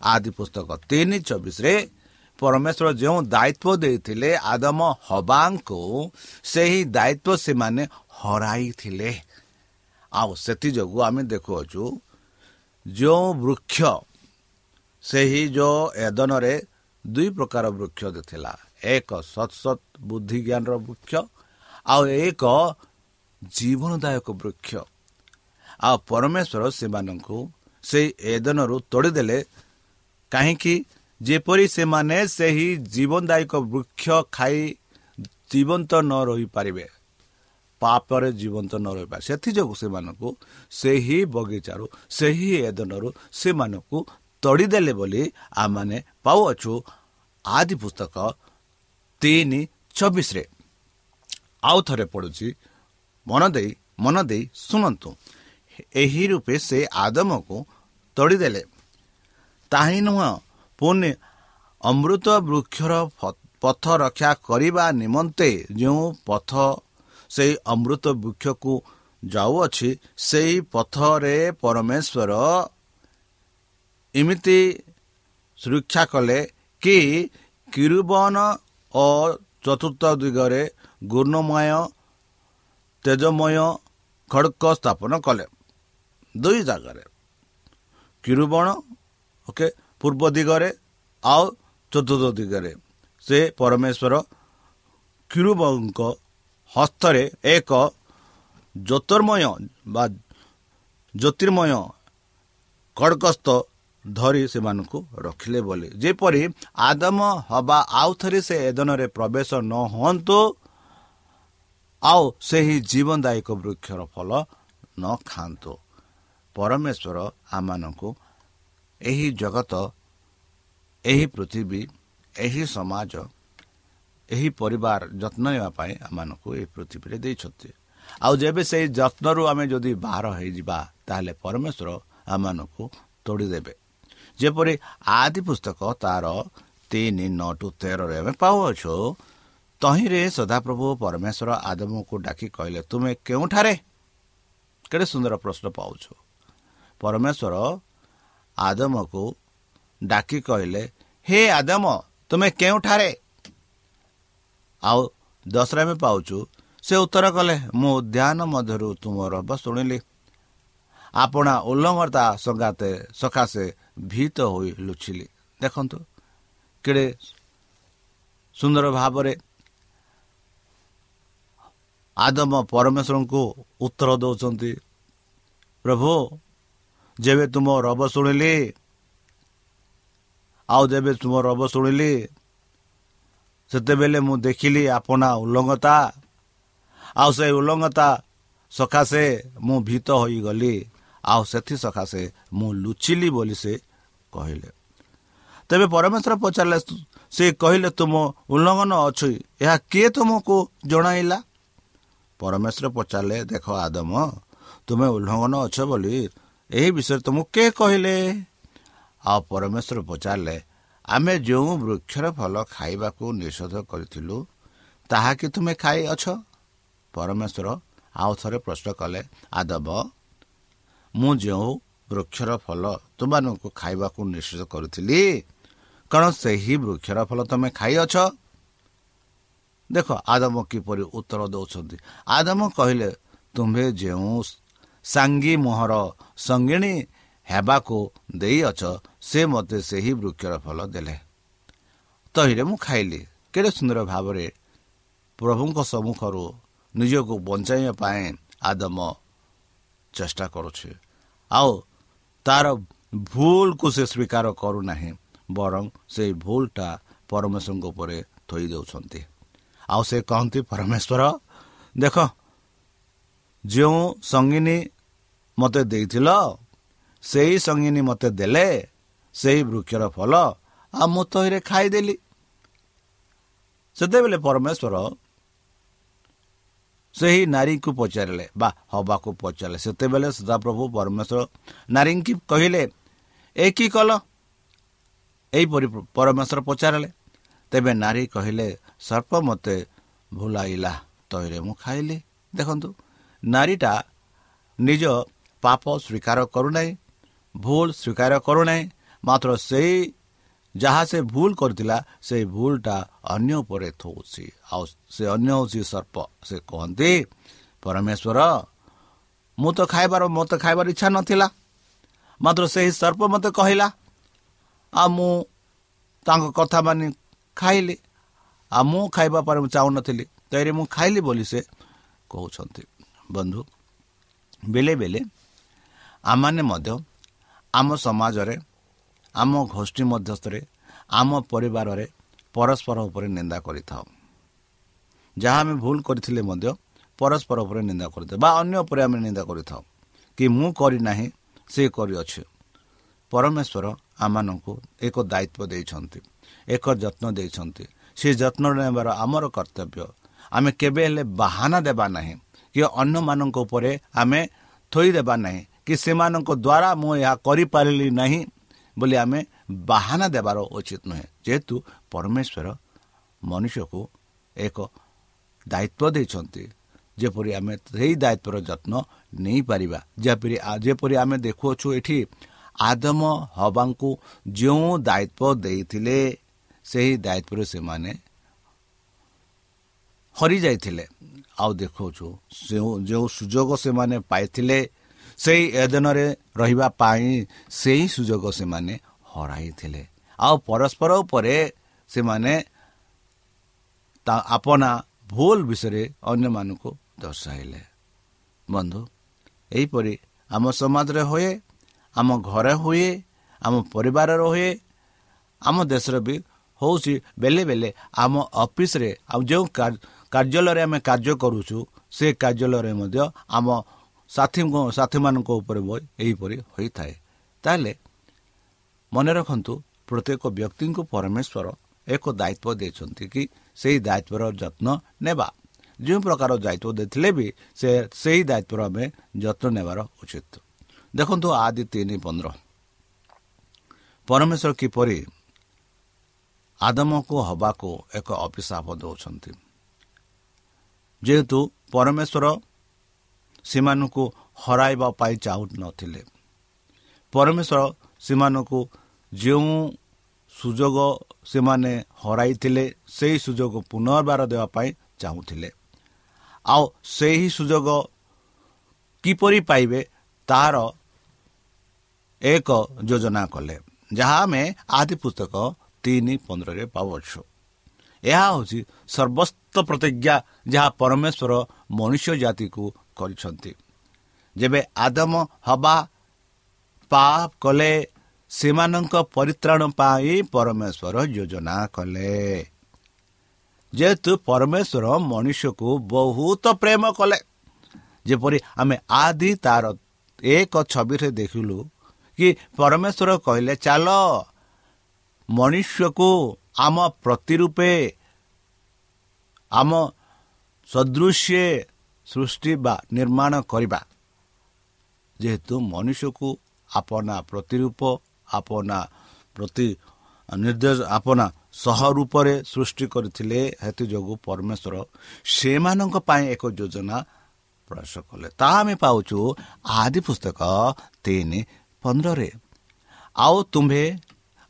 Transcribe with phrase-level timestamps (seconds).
[0.01, 1.74] ଆଦି ପୁସ୍ତକ ତିନି ଚବିଶରେ
[2.39, 5.79] ପରମେଶ୍ୱର ଯେଉଁ ଦାୟିତ୍ୱ ଦେଇଥିଲେ ଆଦମ ହବାଙ୍କୁ
[6.51, 7.84] ସେହି ଦାୟିତ୍ୱ ସେମାନେ
[8.19, 9.12] ହରାଇଥିଲେ।
[10.12, 11.84] ଆଉ ସେଥିଯୋଗୁଁ ଆମେ ଦେଖୁଅଛୁ
[12.86, 13.77] ଯେଉଁ ବୃକ୍ଷ
[15.03, 16.53] ସେହି ଯେଉଁ ଏଦନରେ
[17.05, 18.53] ଦୁଇ ପ୍ରକାର ବୃକ୍ଷ ଥିଲା।
[18.93, 21.13] ଏକ ସତ୍ ସତ୍ ବୁଦ୍ଧି ଜ୍ଞାନର ବୃକ୍ଷ
[21.86, 22.43] ଆଉ ଏକ
[23.41, 24.72] ଜୀବନଦାୟକ ବୃକ୍ଷ।
[25.79, 27.38] ଆଉ ପରମେଶ୍ୱର ସେମାନଙ୍କୁ
[27.83, 29.39] ସେଇ ଏଦନରୁ ତୋଡ଼ିଦେଲେ।
[30.31, 30.75] କାହିଁକି?
[31.21, 34.59] ଯେପରି ସେମାନେ ସେହି ଜୀବନଦାୟକ ବୃକ୍ଷ ଖାଇ
[35.51, 36.86] ଜୀବନ୍ତ ନ ରହିପାରିବେ
[37.81, 40.29] ପାପରେ ଜୀବନ୍ତ ନ ରହିପାରିବେ। ସେଥିଯୋଗୁଁ ସେମାନଙ୍କୁ
[40.71, 41.86] ସେହି ବଗିଚାରୁ
[42.17, 43.98] ସେହି ଏଦନରୁ ସେମାନଙ୍କୁ
[44.43, 45.24] ତଡ଼ିଦେଲେ ବୋଲି
[45.63, 46.74] ଆମମାନେ ପାଉଅଛୁ।
[47.45, 48.15] ଆଦି ପୁସ୍ତକ
[49.21, 49.62] ତିନି
[49.95, 50.43] ଚବିଶରେ
[51.63, 52.48] ଆଉ ଥରେ ପଡ଼ୁଛି
[53.27, 53.69] ମନ ଦେଇ
[54.00, 55.09] ମନ ଦେଇ ଶୁଣନ୍ତୁ।
[56.01, 57.57] ଏହି ରୂପେ ସେ ଆଦମକୁ
[58.17, 58.62] ତଡ଼ିଦେଲେ।
[59.71, 60.29] ତାହିଁ ନୁହଁ
[60.79, 61.12] ପୁଣି
[61.83, 62.93] ଅମୃତ ବୃକ୍ଷର
[63.62, 66.51] ପଥ ରକ୍ଷା କରିବା ନିମନ୍ତେ ଯେଉଁ ପଥ
[67.29, 68.74] ସେହି ଅମୃତ ବୃକ୍ଷକୁ
[69.24, 69.89] ଯାଉଅଛି
[70.27, 72.31] ସେହି ପଥରେ ପରମେଶ୍ୱର
[74.15, 74.59] ଏମିତି
[75.59, 76.39] ସୁରକ୍ଷା କଲେ
[76.81, 76.98] କି
[77.69, 78.36] କିରୁବନ
[78.93, 79.07] ଓ
[79.63, 80.63] ଚତୁର୍ଥ ଦିଗରେ
[81.12, 81.71] ଗୁର୍ଣ୍ଣମୟ
[83.05, 83.57] ତେଜମୟ
[84.31, 85.45] ଖଡ଼କ ସ୍ଥାପନ କଲେ।
[86.36, 87.03] ଦୁଇ ଜାଗାରେ।
[88.24, 88.67] କିରୁବଣ
[89.48, 89.67] ଓକେ
[90.01, 90.69] ପୂର୍ବ ଦିଗରେ
[91.24, 91.43] ଆଉ
[91.91, 92.71] ଚତୁର୍ଥ ଦିଗରେ।
[93.25, 94.13] ସେ ପରମେଶ୍ୱର
[95.31, 96.00] କିରୁବଙ୍କ
[96.71, 97.24] ହସ୍ତରେ
[97.55, 97.71] ଏକ
[98.75, 99.43] ଜ୍ୟୋତିର୍ମୟ
[99.88, 100.03] ବା
[101.15, 101.71] ଜ୍ୟୋତିର୍ମୟ
[102.98, 103.48] ଖଡ଼ଗସ୍ତ
[104.05, 106.42] ଧରି ସେମାନଙ୍କୁ ରଖିଲେ ବୋଲି। ଯେପରି
[106.87, 110.39] ଆଦମ ହବା ଆଉ ଥରେ ସେ ଏଦନରେ ପ୍ରବେଶ ନ ହୁଅନ୍ତୁ
[112.03, 114.29] ଆଉ ସେହି ଜୀବନଦାୟକ ବୃକ୍ଷର ଫଳ
[115.00, 115.74] ନ ଖାଆନ୍ତୁ।
[116.55, 117.18] ପରମେଶ୍ୱର
[117.53, 118.09] ଆମମାନଙ୍କୁ
[119.01, 119.74] ଏହି ଜଗତ
[121.05, 121.81] ଏହି ପୃଥିବୀ
[122.35, 123.14] ଏହି ସମାଜ
[124.29, 127.70] ଏହି ପରିବାର ଯତ୍ନ ନେବା ପାଇଁ ଆମମାନଙ୍କୁ ଏହି ପୃଥିବୀରେ ଦେଇଛନ୍ତି।
[128.22, 131.90] ଆଉ ଯେବେ ସେହି ଯତ୍ନରୁ ଆମେ ଯଦି ବାହାର ହେଇଯିବା ତାହେଲେ ପରମେଶ୍ୱର
[132.27, 132.83] ଆମମାନଙ୍କୁ
[133.25, 133.74] ତୋଡ଼ିଦେବେ।
[134.40, 134.74] ଯେପରି
[135.20, 136.25] ଆଦି ପୁସ୍ତକ ତାର
[136.90, 138.94] ତିନି ନଅ ଟୁ ତେରରେ ଆମେ ପାଉଅଛୁ
[139.81, 143.74] ତହିଁରେ ସଦାପ୍ରଭୁ ପରମେଶ୍ୱର ଆଦମକୁ ଡାକି କହିଲେ ତୁମେ କେଉଁଠାରେ?
[144.92, 146.12] କେତେ ସୁନ୍ଦର ପ୍ରଶ୍ନ ପାଉଛୁ?
[147.01, 147.55] ପରମେଶ୍ୱର
[148.57, 149.24] ଆଦମକୁ
[150.01, 150.83] ଡାକି କହିଲେ
[151.27, 151.85] ହେ ଆଦମ
[152.29, 153.09] ତୁମେ କେଉଁଠାରେ?
[154.83, 155.00] ଆଉ
[155.46, 156.38] ଦଶରେ ଆମେ ପାଉଛୁ।
[156.83, 159.33] ସେ ଉତ୍ତର କଲେ ମୁଁ ଉଦ୍ୟାନ ମଧ୍ୟରୁ ତୁମର
[159.64, 159.98] ଶୁଣିଲି।
[161.14, 163.66] ଆପଣା ଉଲ୍ଲଂଘତା ସଙ୍ଗାତେ ସକାଶେ
[164.12, 165.25] ଭୀତ ହୋଇ ଲୁଚିଲି।
[165.62, 165.98] ଦେଖନ୍ତୁ
[166.83, 167.05] କେଡ଼େ
[168.57, 169.33] ସୁନ୍ଦର ଭାବରେ
[172.18, 173.42] ଆଦମ ପରମେଶ୍ୱରଙ୍କୁ
[173.85, 174.72] ଉତ୍ତର ଦେଉଛନ୍ତି।
[175.85, 176.12] ପ୍ରଭୁ
[177.20, 178.53] ଯେବେ ତୁମ ରବ ଶୁଣିଲି
[180.70, 182.12] ଆଉ ଯେବେ ତୁମ ରବ ଶୁଣିଲି
[183.72, 185.96] ସେତେବେଳେ ମୁଁ ଦେଖିଲି ଆପଣା ଉଲ୍ଲଂଘତା
[187.16, 188.08] ଆଉ ସେ ଉଲ୍ଲଂଘତା
[188.72, 189.25] ସକାଶେ
[189.62, 190.74] ମୁଁ ଭୀତ ହୋଇଗଲି
[191.24, 193.74] ଆଉ ସେଥି ସକାଶେ ମୁଁ ଲୁଚିଲି ବୋଲି ସେ
[194.34, 194.70] କହିଲେ।
[195.70, 196.77] ତେବେ ପରମେଶ୍ୱର ପଚାରିଲେ
[197.32, 198.14] ସେ କହିଲେ ତୁମ
[198.50, 200.55] ଉଲ୍ଲଂଘନ ଅଛି ଏହା କିଏ ତୁମକୁ
[200.90, 201.38] ଜଣାଇଲା?
[202.40, 204.12] ପରମେଶ୍ୱର ପଚାରିଲେ ଦେଖ ଆଦମ
[204.88, 206.16] ତୁମେ ଉଲ୍ଲଂଘନ ଅଛ ବୋଲି
[206.70, 208.16] ଏହି ବିଷୟରେ ତୁମକୁ କିଏ କହିଲେ?
[209.24, 210.58] ଆଉ ପରମେଶ୍ୱର ପଚାରିଲେ
[211.05, 214.38] ଆମେ ଯେଉଁ ବୃକ୍ଷର ଫଳ ଖାଇବାକୁ ନିଷେଧ କରିଥିଲୁ
[215.10, 216.24] ତାହା କି ତୁମେ ଖାଇଅଛ?
[217.14, 217.68] ପରମେଶ୍ୱର
[218.16, 219.88] ଆଉ ଥରେ ପ୍ରଶ୍ନ କଲେ ଆଦବ
[221.16, 221.72] ମୁଁ ଯେଉଁ
[222.10, 222.84] ବୃକ୍ଷର ଫଳ
[223.18, 225.22] ତୁମମାନଙ୍କୁ ଖାଇବାକୁ ନିଶ୍ଚିତ କରୁଥିଲି
[226.12, 228.16] କ'ଣ ସେହି ବୃକ୍ଷର ଫଳ ତୁମେ ଖାଇଅଛ?
[229.90, 233.10] ଦେଖ ଆଦମ କିପରି ଉତ୍ତର ଦେଉଛନ୍ତି। ଆଦମ କହିଲେ
[233.55, 234.42] ତୁମ୍ଭେ ଯେଉଁ
[235.03, 235.94] ସାଙ୍ଗୀ ମୋହର
[236.38, 236.94] ସଙ୍ଗିଣୀ
[237.48, 237.98] ହେବାକୁ
[238.35, 238.81] ଦେଇଅଛ
[239.22, 241.16] ସେ ମୋତେ ସେହି ବୃକ୍ଷର ଫଳ ଦେଲେ।
[242.35, 243.22] ତହିଁରେ ମୁଁ ଖାଇଲି।
[243.53, 244.46] କେଡ଼େ ସୁନ୍ଦର ଭାବରେ
[245.40, 246.46] ପ୍ରଭୁଙ୍କ ସମ୍ମୁଖରୁ
[246.96, 248.25] ନିଜକୁ ବଞ୍ଚାଇବା ପାଇଁ
[248.62, 248.98] ଆଦମ
[250.14, 250.90] ଚେଷ୍ଟା କରୁଛି।
[251.51, 251.72] ଆଉ
[252.46, 252.66] ତାର
[253.16, 255.12] ଭୁଲକୁ ସେ ସ୍ୱୀକାର କରୁନାହିଁ
[255.51, 256.88] ବରଂ ସେଇ ଭୁଲଟା
[257.29, 259.22] ପରମେଶ୍ୱରଙ୍କ ଉପରେ ଥୋଇ ଦେଉଛନ୍ତି।
[259.90, 261.22] ଆଉ ସେ କହନ୍ତି ପରମେଶ୍ୱର
[261.98, 262.16] ଦେଖ
[263.63, 264.77] ଯେଉଁ ସଙ୍ଗିନୀ
[265.57, 266.29] ମୋତେ ଦେଇଥିଲ
[267.24, 268.67] ସେଇ ସଙ୍ଗିନୀ ମୋତେ ଦେଲେ
[269.35, 270.33] ସେଇ ବୃକ୍ଷର ଫଳ
[270.93, 272.15] ଆଉ ମୁଁ ତହିଁରେ ଖାଇଦେଲି।
[273.98, 274.95] ସେତେବେଳେ ପରମେଶ୍ୱର
[277.15, 281.39] ସେହି ନାରୀକୁ ପଚାରିଲେ ବା ହବାକୁ ପଚାରିଲେ। ସେତେବେଳେ ସଦାପ୍ରଭୁ ପରମେଶ୍ୱର
[281.89, 282.81] ନାରୀଙ୍କି କହିଲେ
[283.55, 284.09] ଏ କି କଲ?
[285.53, 287.09] ଏହିପରି ପରମେଶ୍ୱର ପଚାରିଲେ।
[287.72, 288.67] ତେବେ ନାରୀ କହିଲେ
[289.07, 289.75] ସର୍ପ ମୋତେ
[290.31, 290.93] ଭୁଲାଇଲା
[291.29, 292.17] ତୈରେ ମୁଁ ଖାଇଲି।
[292.53, 292.89] ଦେଖନ୍ତୁ
[293.43, 293.93] ନାରୀଟା
[294.79, 295.03] ନିଜ
[295.63, 296.91] ପାପ ସ୍ୱୀକାର କରୁନାହିଁ
[297.55, 298.83] ଭୁଲ ସ୍ୱୀକାର କରୁନାହିଁ
[299.23, 300.13] ମାତ୍ର ସେଇ
[300.75, 304.83] ଯାହା ସେ ଭୁଲ କରିଥିଲା ସେଇ ଭୁଲଟା ଅନ୍ୟ ଉପରେ ଥଉଛି। ଆଉ
[305.15, 307.11] ସେ ଅନ୍ୟ ହେଉଛି ସର୍ପ। ସେ କହନ୍ତି
[307.83, 308.39] ପରମେଶ୍ୱର
[309.59, 311.47] ମୁଁ ତ ଖାଇବାର ମୋତେ ଖାଇବାର ଇଚ୍ଛା ନଥିଲା।
[312.41, 313.87] ମାତ୍ର ସେହି ସର୍ପ ମୋତେ କହିଲା
[314.93, 315.31] ଆଉ ମୁଁ
[316.25, 317.07] ତାଙ୍କ କଥା ମାନି
[317.57, 317.95] ଖାଇଲି।
[318.71, 321.59] ଆଉ ମୁଁ ଖାଇବା ପରେ ମୁଁ ଚାହୁଁନଥିଲି ତେଣୁ ମୁଁ ଖାଇଲି ବୋଲି ସେ
[322.29, 322.83] କହୁଛନ୍ତି।
[323.29, 323.61] ବନ୍ଧୁ
[324.63, 325.20] ବେଳେ ବେଳେ
[326.24, 326.94] ଆମମାନେ ମଧ୍ୟ
[327.74, 328.55] ଆମ ସମାଜରେ
[329.35, 330.59] ଆମ ଗୋଷ୍ଠୀ ମଧ୍ୟସ୍ଥରେ
[331.20, 332.05] ଆମ ପରିବାରରେ
[332.55, 334.03] ପରସ୍ପର ଉପରେ ନିନ୍ଦା କରିଥାଉ।
[335.37, 336.70] ଯାହା ଆମେ ଭୁଲ କରିଥିଲେ ମଧ୍ୟ
[337.20, 339.81] ପରସ୍ପର ଉପରେ ନିନ୍ଦା କରିଥାଉ ବା ଅନ୍ୟ ଉପରେ ଆମେ ନିନ୍ଦା କରିଥାଉ।
[340.37, 341.27] କି ମୁଁ କରିନାହିଁ
[341.70, 342.42] ସେ କରିଅଛି
[343.33, 343.85] ପରମେଶ୍ୱର
[344.25, 344.74] ଆମମାନଙ୍କୁ
[345.07, 346.20] ଏକ ଦାୟିତ୍ୱ ଦେଇଛନ୍ତି
[346.68, 347.85] ଏକ ଯତ୍ନ ଦେଇଛନ୍ତି।
[348.18, 350.05] ସେ ଯତ୍ନ ନେବାର ଆମର କର୍ତ୍ତବ୍ୟ।
[350.51, 352.35] ଆମେ କେବେ ହେଲେ ବାହାନା ଦେବା ନାହିଁ।
[352.75, 354.40] କି ଅନ୍ୟମାନଙ୍କ ଉପରେ ଆମେ
[354.92, 358.42] ଥୋଇଦେବା ନାହିଁ କି ସେମାନଙ୍କ ଦ୍ୱାରା ମୁଁ ଏହା କରିପାରିଲି ନାହିଁ
[358.98, 359.40] ବୋଲି ଆମେ
[359.90, 361.75] ବାହାନା ଦେବାର ଉଚିତ ନୁହେଁ ଯେହେତୁ
[362.12, 362.68] ପରମେଶ୍ୱର
[363.42, 364.01] ମନୁଷ୍ୟକୁ
[364.55, 364.77] ଏକ
[365.66, 366.64] ଦାୟିତ୍ୱ ଦେଇଛନ୍ତି
[367.18, 368.94] ଯେପରି ଆମେ ସେହି ଦାୟିତ୍ୱର ଯତ୍ନ
[369.40, 370.55] ନେଇପାରିବା ଯେପରି
[370.86, 372.18] ଯେପରି ଆମେ ଦେଖୁଅଛୁ ଏଠି
[372.82, 373.22] ଆଦମ
[373.58, 374.10] ହବାଙ୍କୁ
[374.55, 376.18] ଯେଉଁ ଦାୟିତ୍ୱ ଦେଇଥିଲେ
[376.86, 378.12] ସେହି ଦାୟିତ୍ୱରେ ସେମାନେ
[380.36, 381.05] ହରିଯାଇଥିଲେ
[381.63, 382.27] ଆଉ ଦେଖାଉଛୁ।
[382.69, 384.79] ଯେଉଁ ଯେଉଁ ସୁଯୋଗ ସେମାନେ ପାଇଥିଲେ
[385.39, 386.25] ସେଇ ଏଦନରେ
[386.59, 387.27] ରହିବା ପାଇଁ
[387.79, 388.93] ସେହି ସୁଯୋଗ ସେମାନେ
[389.31, 390.01] ହରାଇଥିଲେ।
[390.39, 391.55] ଆଉ ପରସ୍ପର ଉପରେ
[392.09, 392.53] ସେମାନେ
[394.55, 394.89] ଆପଣା
[395.29, 396.89] ଭୁଲ ବିଷୟରେ ଅନ୍ୟମାନଙ୍କୁ
[397.22, 397.81] ଦର୍ଶାଇଲେ।
[398.67, 399.01] ବନ୍ଧୁ
[399.72, 400.13] ଏହିପରି
[400.50, 401.50] ଆମ ସମାଜରେ ହୁଏ
[402.15, 403.09] ଆମ ଘରେ ହୁଏ
[403.61, 404.69] ଆମ ପରିବାରରେ ହୁଏ
[405.61, 406.35] ଆମ ଦେଶରେ ବି
[406.81, 407.89] ହେଉଛି। ବେଲେ ବେଲେ
[408.24, 409.65] ଆମ ଅଫିସରେ ଆଉ ଯେଉଁ
[410.31, 411.77] କାର୍ଯ୍ୟାଳୟରେ ଆମେ କାର୍ଯ୍ୟ କରୁଛୁ
[412.18, 413.24] ସେ କାର୍ଯ୍ୟାଳୟରେ ମଧ୍ୟ
[413.57, 413.68] ଆମ
[414.29, 414.61] ସାଥୀ
[414.98, 415.81] ସାଥୀମାନଙ୍କ ଉପରେ
[416.24, 417.13] ଏହିପରି ହୋଇଥାଏ।
[417.63, 417.92] ତାହେଲେ
[419.11, 419.74] ମନେ ରଖନ୍ତୁ
[420.07, 421.68] ପ୍ରତ୍ୟେକ ବ୍ୟକ୍ତିଙ୍କୁ ପରମେଶ୍ୱର
[422.07, 423.42] ଏକ ଦାୟିତ୍ୱ ଦେଇଛନ୍ତି କି
[423.77, 424.87] ସେହି ଦାୟିତ୍ୱର ଯତ୍ନ
[425.25, 425.48] ନେବା।
[426.00, 427.48] ଯେଉଁ ପ୍ରକାର ଦାୟିତ୍ୱ ଦେଇଥିଲେ ବି
[427.79, 427.89] ସେ
[428.22, 429.05] ସେହି ଦାୟିତ୍ୱର ଆମେ
[429.44, 430.53] ଯତ୍ନ ନେବାର ଉଚିତ।
[431.13, 432.48] ଦେଖନ୍ତୁ ଆଦି ତିନି ପନ୍ଦର
[434.27, 435.18] ପରମେଶ୍ୱର କିପରି
[436.79, 439.51] ଆଦମକୁ ହେବାକୁ ଏକ ଅଭିଶାପ ଦେଉଛନ୍ତି?
[441.24, 441.60] ଯେହେତୁ
[441.92, 442.46] ପରମେଶ୍ୱର
[443.64, 444.24] ସେମାନଙ୍କୁ
[444.55, 446.22] ହରାଇବା ପାଇଁ ଚାହୁଁନଥିଲେ।
[447.34, 447.82] ପରମେଶ୍ୱର
[448.20, 448.79] ସେମାନଙ୍କୁ
[449.34, 449.75] ଯେଉଁ
[450.53, 450.98] ସୁଯୋଗ
[451.46, 455.70] ସେମାନେ ହରାଇଥିଲେ ସେହି ସୁଯୋଗ ପୁନର୍ବାର ଦେବା ପାଇଁ ଚାହୁଁଥିଲେ।
[456.66, 457.88] ଆଉ ସେହି ସୁଯୋଗ
[459.24, 460.00] କିପରି ପାଇବେ
[460.48, 460.77] ତାହାର
[462.42, 462.70] ଏକ
[463.05, 463.75] ଯୋଜନା କଲେ।
[464.14, 465.53] ଯାହା ଆମେ ଆଦି ପୁସ୍ତକ
[466.03, 467.42] ତିନି ପନ୍ଦରରେ ପାଉଅଛୁ।
[468.24, 470.36] ଏହା ହେଉଛି ସର୍ବସ୍ତ ପ୍ରତିଜ୍ଞା
[470.68, 471.51] ଯାହା ପରମେଶ୍ୱର
[471.92, 472.84] ମନୁଷ୍ୟ ଜାତିକୁ
[473.16, 473.72] କରିଛନ୍ତି।
[474.55, 475.96] ଯେବେ ଆଦମ ହବା
[477.12, 477.92] ପାପ କଲେ
[478.51, 482.34] ସେମାନଙ୍କ ପରିତ୍ରାଣ ପାଇଁ ପରମେଶ୍ୱର ଯୋଜନା କଲେ।
[483.94, 487.40] ଯେହେତୁ ପରମେଶ୍ୱର ମନୁଷ୍ୟକୁ ବହୁତ ପ୍ରେମ କଲେ
[488.25, 489.86] ଯେପରି ଆମେ ଆଦି ତାର
[490.44, 491.77] ଏକ ଛବିରେ ଦେଖିଲୁ
[492.40, 494.08] କି ପରମେଶ୍ୱର କହିଲେ ଚାଲ
[495.50, 496.29] ମନୁଷ୍ୟକୁ
[496.79, 497.92] ଆମ ପ୍ରତିରୂପେ
[499.72, 499.92] ଆମ
[500.89, 501.63] ସଦୃଶ୍ୟ
[502.27, 504.00] ସୃଷ୍ଟି ବା ନିର୍ମାଣ କରିବା।
[505.39, 506.48] ଯେହେତୁ ମନୁଷ୍ୟକୁ
[506.89, 508.00] ଆପନା ପ୍ରତିରୂପ
[508.50, 509.00] ଆପନା
[509.55, 509.87] ପ୍ରତି
[510.50, 514.96] ନିର୍ଦ୍ଦେଶ ଆପନା ସହ ରୂପରେ ସୃଷ୍ଟି କରିଥିଲେ ହେତୁ ଯୋଗୁଁ ପରମେଶ୍ୱର
[515.55, 517.18] ସେମାନଙ୍କ ପାଇଁ ଏକ ଯୋଜନା
[517.89, 519.39] ପ୍ରୟାସ କଲେ। ତାହା ଆମେ ପାଉଛୁ
[520.00, 520.59] ଆଦି ପୁସ୍ତକ
[521.24, 521.59] ତିନି
[522.03, 522.50] ପନ୍ଦରରେ।
[523.35, 524.03] ଆଉ ତୁମ୍ଭେ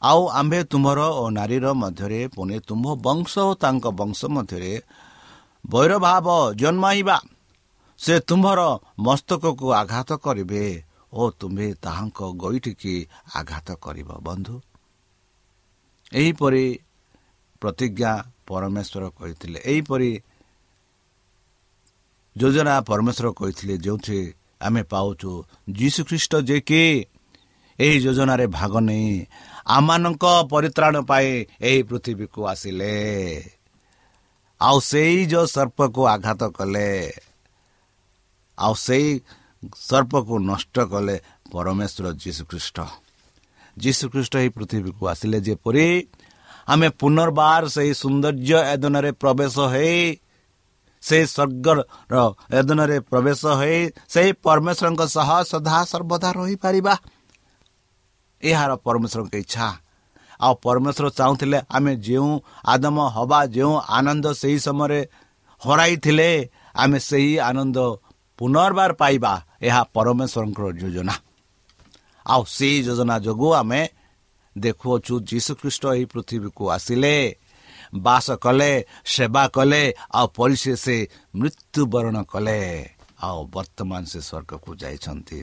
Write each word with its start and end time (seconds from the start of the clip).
ଆଉ 0.02 0.22
ଆମ୍ଭେ 0.40 0.60
ତୁମର 0.64 1.00
ଓ 1.22 1.24
ନାରୀର 1.30 1.66
ମଧ୍ୟରେ 1.74 2.22
ପୁଣି 2.36 2.58
ତୁମ୍ଭ 2.60 2.88
ବଂଶ 3.06 3.34
ଓ 3.40 3.52
ତାଙ୍କ 3.64 3.86
ବଂଶ 4.00 4.20
ମଧ୍ୟରେ 4.26 4.74
ବୈରଭାବ 5.70 6.28
ଜନ୍ମାଇବା। 6.56 7.18
ସେ 8.00 8.16
ତୁମ୍ଭର 8.20 8.60
ମସ୍ତକକୁ 9.00 9.68
ଆଘାତ 9.82 10.10
କରିବେ 10.26 10.64
ଓ 11.14 11.22
ତୁମ୍ଭେ 11.40 11.68
ତାହାଙ୍କ 11.84 12.20
ଗଇଠିକି 12.44 12.96
ଆଘାତ 13.36 13.68
କରିବ। 13.84 14.10
ବନ୍ଧୁ 14.28 14.56
ଏହିପରି 16.14 16.66
ପ୍ରତିଜ୍ଞା 17.62 18.12
ପରମେଶ୍ୱର 18.48 19.04
କହିଥିଲେ। 19.20 19.60
ଏହିପରି 19.66 20.12
ଯୋଜନା 22.36 22.76
ପରମେଶ୍ୱର 22.82 23.28
କହିଥିଲେ 23.32 23.76
ଯେଉଁଠି 23.78 24.20
ଆମେ 24.62 24.82
ପାଉଛୁ 24.84 25.32
ଯୀଶୁଖ୍ରୀଷ୍ଟ 25.70 26.34
ଯେ 26.50 26.58
କି 26.62 26.84
ଏହି 27.80 27.98
ଯୋଜନାରେ 28.00 28.46
ଭାଗ 28.48 28.74
ନେଇ 28.80 29.10
ଆମମାନଙ୍କ 29.70 30.26
ପରିତ୍ରାଣ 30.52 30.96
ପାଇଁ 31.10 31.30
ଏହି 31.70 31.82
ପୃଥିବୀକୁ 31.90 32.40
ଆସିଲେ। 32.52 32.94
ଆଉ 34.62 34.78
ସେଇ 34.92 35.18
ଯେଉଁ 35.32 35.46
ସର୍ପକୁ 35.56 36.02
ଆଘାତ 36.16 36.42
କଲେ 36.58 36.90
ଆଉ 38.58 38.74
ସେଇ 38.86 39.08
ସର୍ପକୁ 39.90 40.34
ନଷ୍ଟ 40.50 40.76
କଲେ 40.92 41.16
ପରମେଶ୍ୱର 41.52 42.06
ଯୀଶୁଖ୍ରୀଷ୍ଟ। 42.24 42.78
ଯୀଶୁଖ୍ରୀଷ୍ଟ 43.78 44.34
ଏହି 44.42 44.50
ପୃଥିବୀକୁ 44.58 45.04
ଆସିଲେ 45.12 45.38
ଯେପରି 45.48 45.88
ଆମେ 46.72 46.88
ପୁନର୍ବାର 47.00 47.64
ସେହି 47.76 47.92
ସୌନ୍ଦର୍ଯ୍ୟ 48.02 48.60
ଏଦନରେ 48.74 49.12
ପ୍ରବେଶ 49.22 49.56
ହେଇ 49.74 50.00
ସେ 51.04 51.18
ସ୍ୱର୍ଗର 51.34 51.78
ଏଦନରେ 52.60 52.98
ପ୍ରବେଶ 53.10 53.42
ହୋଇ 53.60 53.78
ସେହି 54.14 54.32
ପରମେଶ୍ୱରଙ୍କ 54.46 55.02
ସହ 55.16 55.30
ସଦା 55.52 55.78
ସର୍ବଦା 55.92 56.30
ରହିପାରିବା। 56.40 56.94
ଏହାର 58.44 58.72
ପରମେଶ୍ୱରଙ୍କ 58.86 59.36
ଇଚ୍ଛା। 59.36 59.68
ଆଉ 60.40 60.54
ପରମେଶ୍ୱର 60.66 61.06
ଚାହୁଁଥିଲେ 61.10 61.60
ଆମେ 61.70 61.94
ଯେଉଁ 62.06 62.32
ଆଦମ 62.66 62.98
ହବା 63.16 63.40
ଯେଉଁ 63.56 63.74
ଆନନ୍ଦ 63.98 64.26
ସେହି 64.42 64.58
ସମୟରେ 64.66 65.00
ହରାଇଥିଲେ 65.62 66.30
ଆମେ 66.76 66.98
ସେହି 67.00 67.34
ଆନନ୍ଦ 67.50 67.78
ପୁନର୍ବାର 68.40 68.92
ପାଇବା 69.02 69.34
ଏହା 69.62 69.82
ପରମେଶ୍ୱରଙ୍କର 69.96 70.68
ଯୋଜନା। 70.82 71.16
ଆଉ 72.26 72.42
ସେହି 72.58 72.80
ଯୋଜନା 72.88 73.16
ଯୋଗୁଁ 73.20 73.52
ଆମେ 73.62 73.82
ଦେଖୁଅଛୁ 74.56 75.14
ଯୀଶୁଖ୍ରୀଷ୍ଟ 75.30 75.84
ଏହି 75.96 76.06
ପୃଥିବୀକୁ 76.06 76.64
ଆସିଲେ 76.76 77.16
ବାସ 77.96 78.28
କଲେ 78.44 78.72
ସେବା 79.06 79.44
କଲେ 79.56 79.84
ଆଉ 80.14 80.28
ପରିଶେଷ 80.38 80.86
ମୃତ୍ୟୁବରଣ 81.36 82.18
କଲେ। 82.24 82.60
ଆଉ 83.20 83.40
ବର୍ତ୍ତମାନ 83.56 84.02
ସେ 84.12 84.20
ସ୍ୱର୍ଗକୁ 84.22 84.70
ଯାଇଛନ୍ତି। 84.82 85.38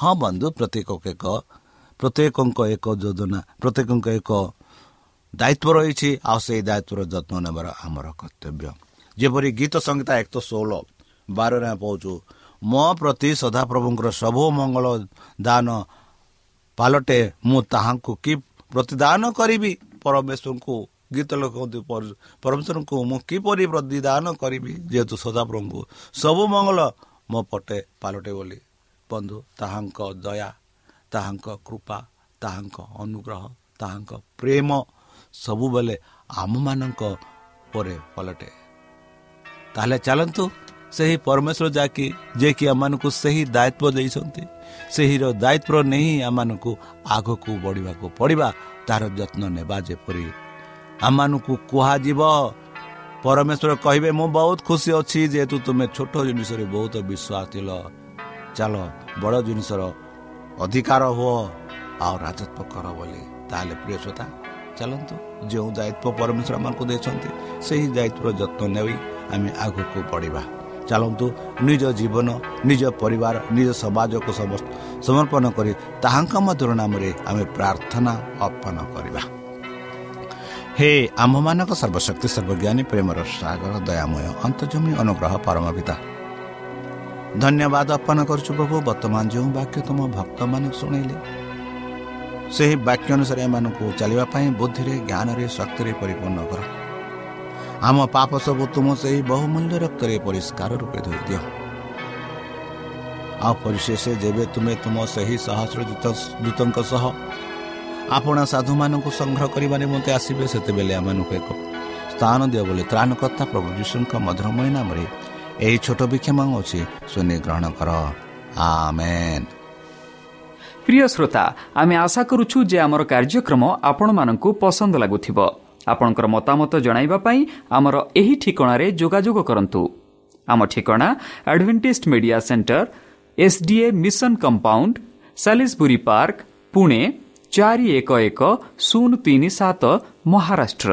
ହଁ 0.00 0.12
ବନ୍ଧୁ 0.22 0.46
ପ୍ରତ୍ୟେକ 0.58 0.90
ଏକ 1.12 1.24
ପ୍ରତ୍ୟେକଙ୍କ 2.02 2.58
ଏକ 2.74 2.86
ଯୋଜନା 3.02 3.38
ପ୍ରତ୍ୟେକଙ୍କ 3.62 4.06
ଏକ 4.18 4.30
ଦାୟିତ୍ୱ 5.34 5.74
ରହିଛି 5.76 6.10
ଆଉ 6.30 6.38
ସେଇ 6.46 6.60
ଦାୟିତ୍ୱର 6.68 7.00
ଯତ୍ନ 7.12 7.32
ନେବାର 7.46 7.66
ଆମର 7.86 8.06
କର୍ତ୍ତବ୍ୟ। 8.20 8.68
ଯେପରି 9.16 9.48
ଗୀତ 9.58 9.74
ସଂହିତା 9.86 10.14
ଏକ 10.22 10.34
ଷୋହଳ 10.48 10.72
ବାରରେ 11.28 11.72
ପାଉଛୁ 11.82 12.12
ମୋ 12.62 12.84
ପ୍ରତି 12.98 13.28
ସଦାପ୍ରଭୁଙ୍କର 13.42 14.08
ସବୁ 14.22 14.42
ମଙ୍ଗଳ 14.58 14.86
ଦାନ 15.46 15.68
ପାଲଟେ 16.78 17.18
ମୁଁ 17.48 17.60
ତାହାଙ୍କୁ 17.72 18.12
କି 18.24 18.32
ପ୍ରତିଦାନ 18.72 19.22
କରିବି? 19.38 19.72
ପରମେଶ୍ୱରଙ୍କୁ 20.02 20.74
ଗୀତ 21.14 21.30
ଲେଖନ୍ତି 21.42 21.78
ପରମେଶ୍ୱରଙ୍କୁ 22.42 22.94
ମୁଁ 23.10 23.18
କିପରି 23.28 23.64
ପ୍ରତିଦାନ 23.72 24.24
କରିବି? 24.42 24.72
ଯେହେତୁ 24.92 25.14
ସଦାପ୍ରଭୁଙ୍କୁ 25.24 25.80
ସବୁ 26.22 26.42
ମଙ୍ଗଳ 26.54 26.78
ମୋ 27.30 27.40
ପଟେ 27.50 27.78
ପାଲଟେ 28.02 28.32
ବୋଲି। 28.38 28.58
ବନ୍ଧୁ 29.10 29.36
ତାହାଙ୍କ 29.58 29.98
ଦୟା 30.24 30.48
ତାହାଙ୍କ 31.12 31.46
କୃପା 31.66 31.98
ତାହାଙ୍କ 32.42 32.76
ଅନୁଗ୍ରହ 33.02 33.42
ତାହାଙ୍କ 33.80 34.10
ପ୍ରେମ 34.40 34.70
ସବୁବେଳେ 35.44 35.96
ଆମମାନଙ୍କ 36.42 37.02
ପରେ 37.72 37.96
ପଲଟେ। 38.14 38.48
ତାହେଲେ 39.74 39.96
ଚାଲନ୍ତୁ 40.06 40.44
ସେହି 40.96 41.16
ପରମେଶ୍ୱର 41.26 41.66
ଯାହାକି 41.76 42.06
ଯିଏକି 42.40 42.64
ଆମମାନଙ୍କୁ 42.72 43.08
ସେହି 43.22 43.42
ଦାୟିତ୍ୱ 43.56 43.94
ଦେଇଛନ୍ତି 43.96 44.42
ସେହିର 44.94 45.22
ଦାୟିତ୍ୱ 45.42 45.88
ନେଇ 45.92 46.10
ଆମମାନଙ୍କୁ 46.28 46.72
ଆଗକୁ 47.16 47.50
ବଢ଼ିବାକୁ 47.64 48.06
ପଡ଼ିବା 48.18 48.48
ତାହାର 48.86 49.04
ଯତ୍ନ 49.18 49.42
ନେବା 49.56 49.76
ଯେପରି 49.88 50.26
ଆମମାନଙ୍କୁ 51.08 51.52
କୁହାଯିବ। 51.70 52.20
ପରମେଶ୍ୱର 53.24 53.72
କହିବେ 53.84 54.10
ମୁଁ 54.18 54.28
ବହୁତ 54.36 54.58
ଖୁସି 54.68 54.90
ଅଛି 55.00 55.20
ଯେହେତୁ 55.32 55.56
ତୁମେ 55.66 55.86
ଛୋଟ 55.96 56.14
ଜିନିଷରେ 56.28 56.64
ବହୁତ 56.74 56.94
ବିଶ୍ୱାସ 57.08 57.44
ଥିଲ। 57.52 57.70
ଚାଲ 58.56 58.74
ବଡ଼ 59.22 59.36
ଜିନିଷର 59.48 59.82
ଅଧିକାର 60.64 61.02
ହୁଅ 61.18 61.36
ଆଉ 62.04 62.14
ରାଜତ୍ୱ 62.24 62.68
କର 62.72 62.86
ବୋଲି। 62.98 63.22
ତାହେଲେ 63.50 63.74
ପ୍ରିୟ 63.82 63.96
ଶ୍ରୋତା 64.02 64.24
ଚାଲନ୍ତୁ 64.78 65.14
ଯେଉଁ 65.50 65.68
ଦାୟିତ୍ୱ 65.76 66.16
ପରମେଶ୍ୱର 66.18 66.54
ଆମକୁ 66.60 66.82
ଦେଇଛନ୍ତି 66.90 67.28
ସେହି 67.66 67.86
ଦାୟିତ୍ୱର 67.96 68.28
ଯତ୍ନ 68.40 68.60
ନେଇ 68.76 68.94
ଆମେ 69.34 69.50
ଆଗକୁ 69.64 69.98
ବଢ଼ିବା। 70.12 70.42
ଚାଲନ୍ତୁ 70.88 71.26
ନିଜ 71.66 71.82
ଜୀବନ 71.98 72.28
ନିଜ 72.68 72.82
ପରିବାର 73.02 73.36
ନିଜ 73.56 73.68
ସମାଜକୁ 73.82 74.30
ସମର୍ପଣ 75.06 75.44
କରି 75.56 75.72
ତାହାଙ୍କ 76.02 76.34
ମଧ୍ୟର 76.46 76.70
ନାମରେ 76.80 77.10
ଆମେ 77.30 77.44
ପ୍ରାର୍ଥନା 77.56 78.12
ଅର୍ପଣ 78.46 78.76
କରିବା। 78.94 79.22
ହେ 80.78 80.90
ଆମ୍ଭମାନଙ୍କ 81.22 81.72
ସର୍ବଶକ୍ତି 81.82 82.28
ସର୍ବଜ୍ଞାନୀ 82.34 82.82
ପ୍ରେମର 82.90 83.18
ସାଗର 83.38 83.72
ଦୟାମୟ 83.88 84.26
ଅନ୍ତର୍ଜମୀ 84.46 84.92
ଅନୁଗ୍ରହ 85.02 85.32
ପରମ 85.46 85.66
ପିତା 85.76 85.94
ଧନ୍ୟବାଦ 87.40 87.88
ଅର୍ପଣ 87.96 88.18
କରୁଛୁ 88.28 88.50
ପ୍ରଭୁ। 88.58 88.76
ବର୍ତ୍ତମାନ 88.88 89.24
ଯେଉଁ 89.32 89.48
ବାକ୍ୟ 89.58 89.78
ତୁମ 89.88 89.98
ଭକ୍ତମାନେ 90.16 90.68
ଶୁଣେଇଲେ 90.80 91.16
ସେହି 92.56 92.74
ବାକ୍ୟ 92.88 93.08
ଅନୁସାରେ 93.16 93.40
ଏମାନଙ୍କୁ 93.48 93.84
ଚାଲିବା 94.00 94.24
ପାଇଁ 94.32 94.46
ବୁଦ୍ଧିରେ 94.60 94.94
ଜ୍ଞାନରେ 95.10 95.44
ଶକ୍ତିରେ 95.56 95.92
ପରିପୂର୍ଣ୍ଣ 96.00 96.40
କର। 96.50 96.60
ଆମ 97.88 97.98
ପାପ 98.16 98.30
ସବୁ 98.46 98.64
ତୁମ 98.74 98.86
ସେହି 99.02 99.20
ବହୁମୂଲ୍ୟ 99.32 99.76
ରକ୍ତରେ 99.84 100.14
ପରିଷ୍କାର 100.26 100.70
ରୂପେ 100.82 100.98
ଧୋଇଦିଅ 101.06 101.40
ଆଉ 103.46 103.54
ପରିଶେଷ 103.64 104.02
ଯେବେ 104.22 104.44
ତୁମେ 104.54 104.74
ତୁମ 104.84 104.96
ସେହି 105.14 105.36
ସହସ୍ର 105.46 105.80
ଦୂତଙ୍କ 106.44 106.78
ସହ 106.92 107.04
ଆପଣ 108.16 108.36
ସାଧୁମାନଙ୍କୁ 108.52 109.10
ସଂଗ୍ରହ 109.20 109.48
କରିବା 109.54 109.76
ନିମନ୍ତେ 109.82 110.10
ଆସିବେ 110.18 110.44
ସେତେବେଳେ 110.52 110.92
ଆମମାନଙ୍କୁ 111.00 111.32
ଏକ 111.40 111.48
ସ୍ଥାନ 112.12 112.40
ଦିଅ 112.52 112.62
ବୋଲି 112.68 112.84
ତ୍ରାଣକର୍ତ୍ତା 112.92 113.44
ପ୍ରଭୁ 113.52 113.68
ଯୀଶୁଙ୍କ 113.78 114.12
ମଧୁରମୟ 114.26 114.68
ନାମରେ 114.76 115.04
ଏହି 115.60 115.78
ଛୋଟ 115.84 116.00
ବିକ୍ଷମ 116.12 116.38
ଅଛି 116.58 116.80
ଶୂନ୍ୟ 117.12 117.36
ଗ୍ରହଣ 117.44 117.64
କର। 117.78 117.90
ପ୍ରିୟ 120.84 121.06
ଶ୍ରୋତା 121.14 121.44
ଆମେ 121.80 121.94
ଆଶା 121.96 122.22
କରୁଛୁ 122.30 122.58
ଯେ 122.70 122.78
ଆମର 122.86 123.02
କାର୍ଯ୍ୟକ୍ରମ 123.12 123.62
ଆପଣମାନଙ୍କୁ 123.90 124.48
ପସନ୍ଦ 124.62 124.94
ଲାଗୁଥିବ। 125.02 125.38
ଆପଣଙ୍କର 125.92 126.26
ମତାମତ 126.34 126.72
ଜଣାଇବା 126.86 127.18
ପାଇଁ 127.26 127.40
ଆମର 127.76 127.96
ଏହି 128.20 128.34
ଠିକଣାରେ 128.42 128.86
ଯୋଗାଯୋଗ 129.00 129.38
କରନ୍ତୁ। 129.48 129.82
ଆମ 130.48 130.60
ଠିକଣା 130.72 131.08
Adventist 131.52 132.08
media 132.12 132.38
centre 132.48 132.86
SDA 133.38 133.86
mission 134.02 134.32
compound 134.44 134.94
Salisbury 135.36 135.98
park 136.08 136.36
Pune 136.72 137.00
ଚାରି 137.52 137.86
ଏକ 137.98 138.10
ଏକ 138.28 138.40
ଶୂନ 138.78 139.10
ତିନି 139.24 139.50
ସାତ 139.58 139.82
Maharashtra. 140.26 140.92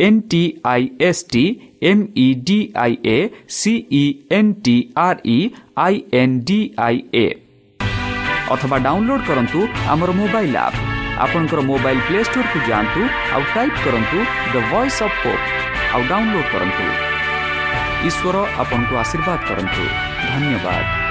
N 0.00 0.20
T 0.30 0.42
I 0.64 0.82
S 1.00 1.22
T 1.32 1.44
M 1.82 2.02
E 2.16 2.28
D 2.46 2.58
I 2.84 2.92
A 3.06 3.18
C E 3.58 4.04
N 4.30 4.52
T 4.64 4.76
R 4.96 5.20
E 5.26 5.38
I 5.76 6.02
N 6.12 6.36
D 6.44 6.58
I 6.78 6.96
A 7.14 7.26
ଅଥବା 8.54 8.76
ଡାଉନଲୋଡ୍ 8.86 9.24
କରନ୍ତୁ 9.28 9.60
ଆମର 9.92 10.10
mobile 10.20 10.56
app 10.56 10.78
ଆପଣଙ୍କର 11.24 11.60
ମୋବାଇଲ୍ 11.70 12.02
ପ୍ଲେ 12.08 12.20
ଷ୍ଟୋରକୁ 12.28 12.58
ଯାଆନ୍ତୁ 12.68 13.00
ଆଉ 13.34 13.42
ଟାଇପ୍ 13.54 13.78
କରନ୍ତୁ 13.84 14.18
ଦ 14.52 14.54
ଭଏସ୍ 14.70 15.00
ଅଫ୍ 15.06 15.16
ପୋପ୍ 15.22 15.44
ଆଉ 15.94 16.02
download 16.10 16.48
କରନ୍ତୁ। 16.52 16.84
ଈଶ୍ୱର 18.08 18.36
ଆପଣଙ୍କୁ 18.62 18.94
ଆଶୀର୍ବାଦ 19.02 19.38
କରନ୍ତୁ। 19.48 19.82
ଧନ୍ୟବାଦ। 20.30 21.05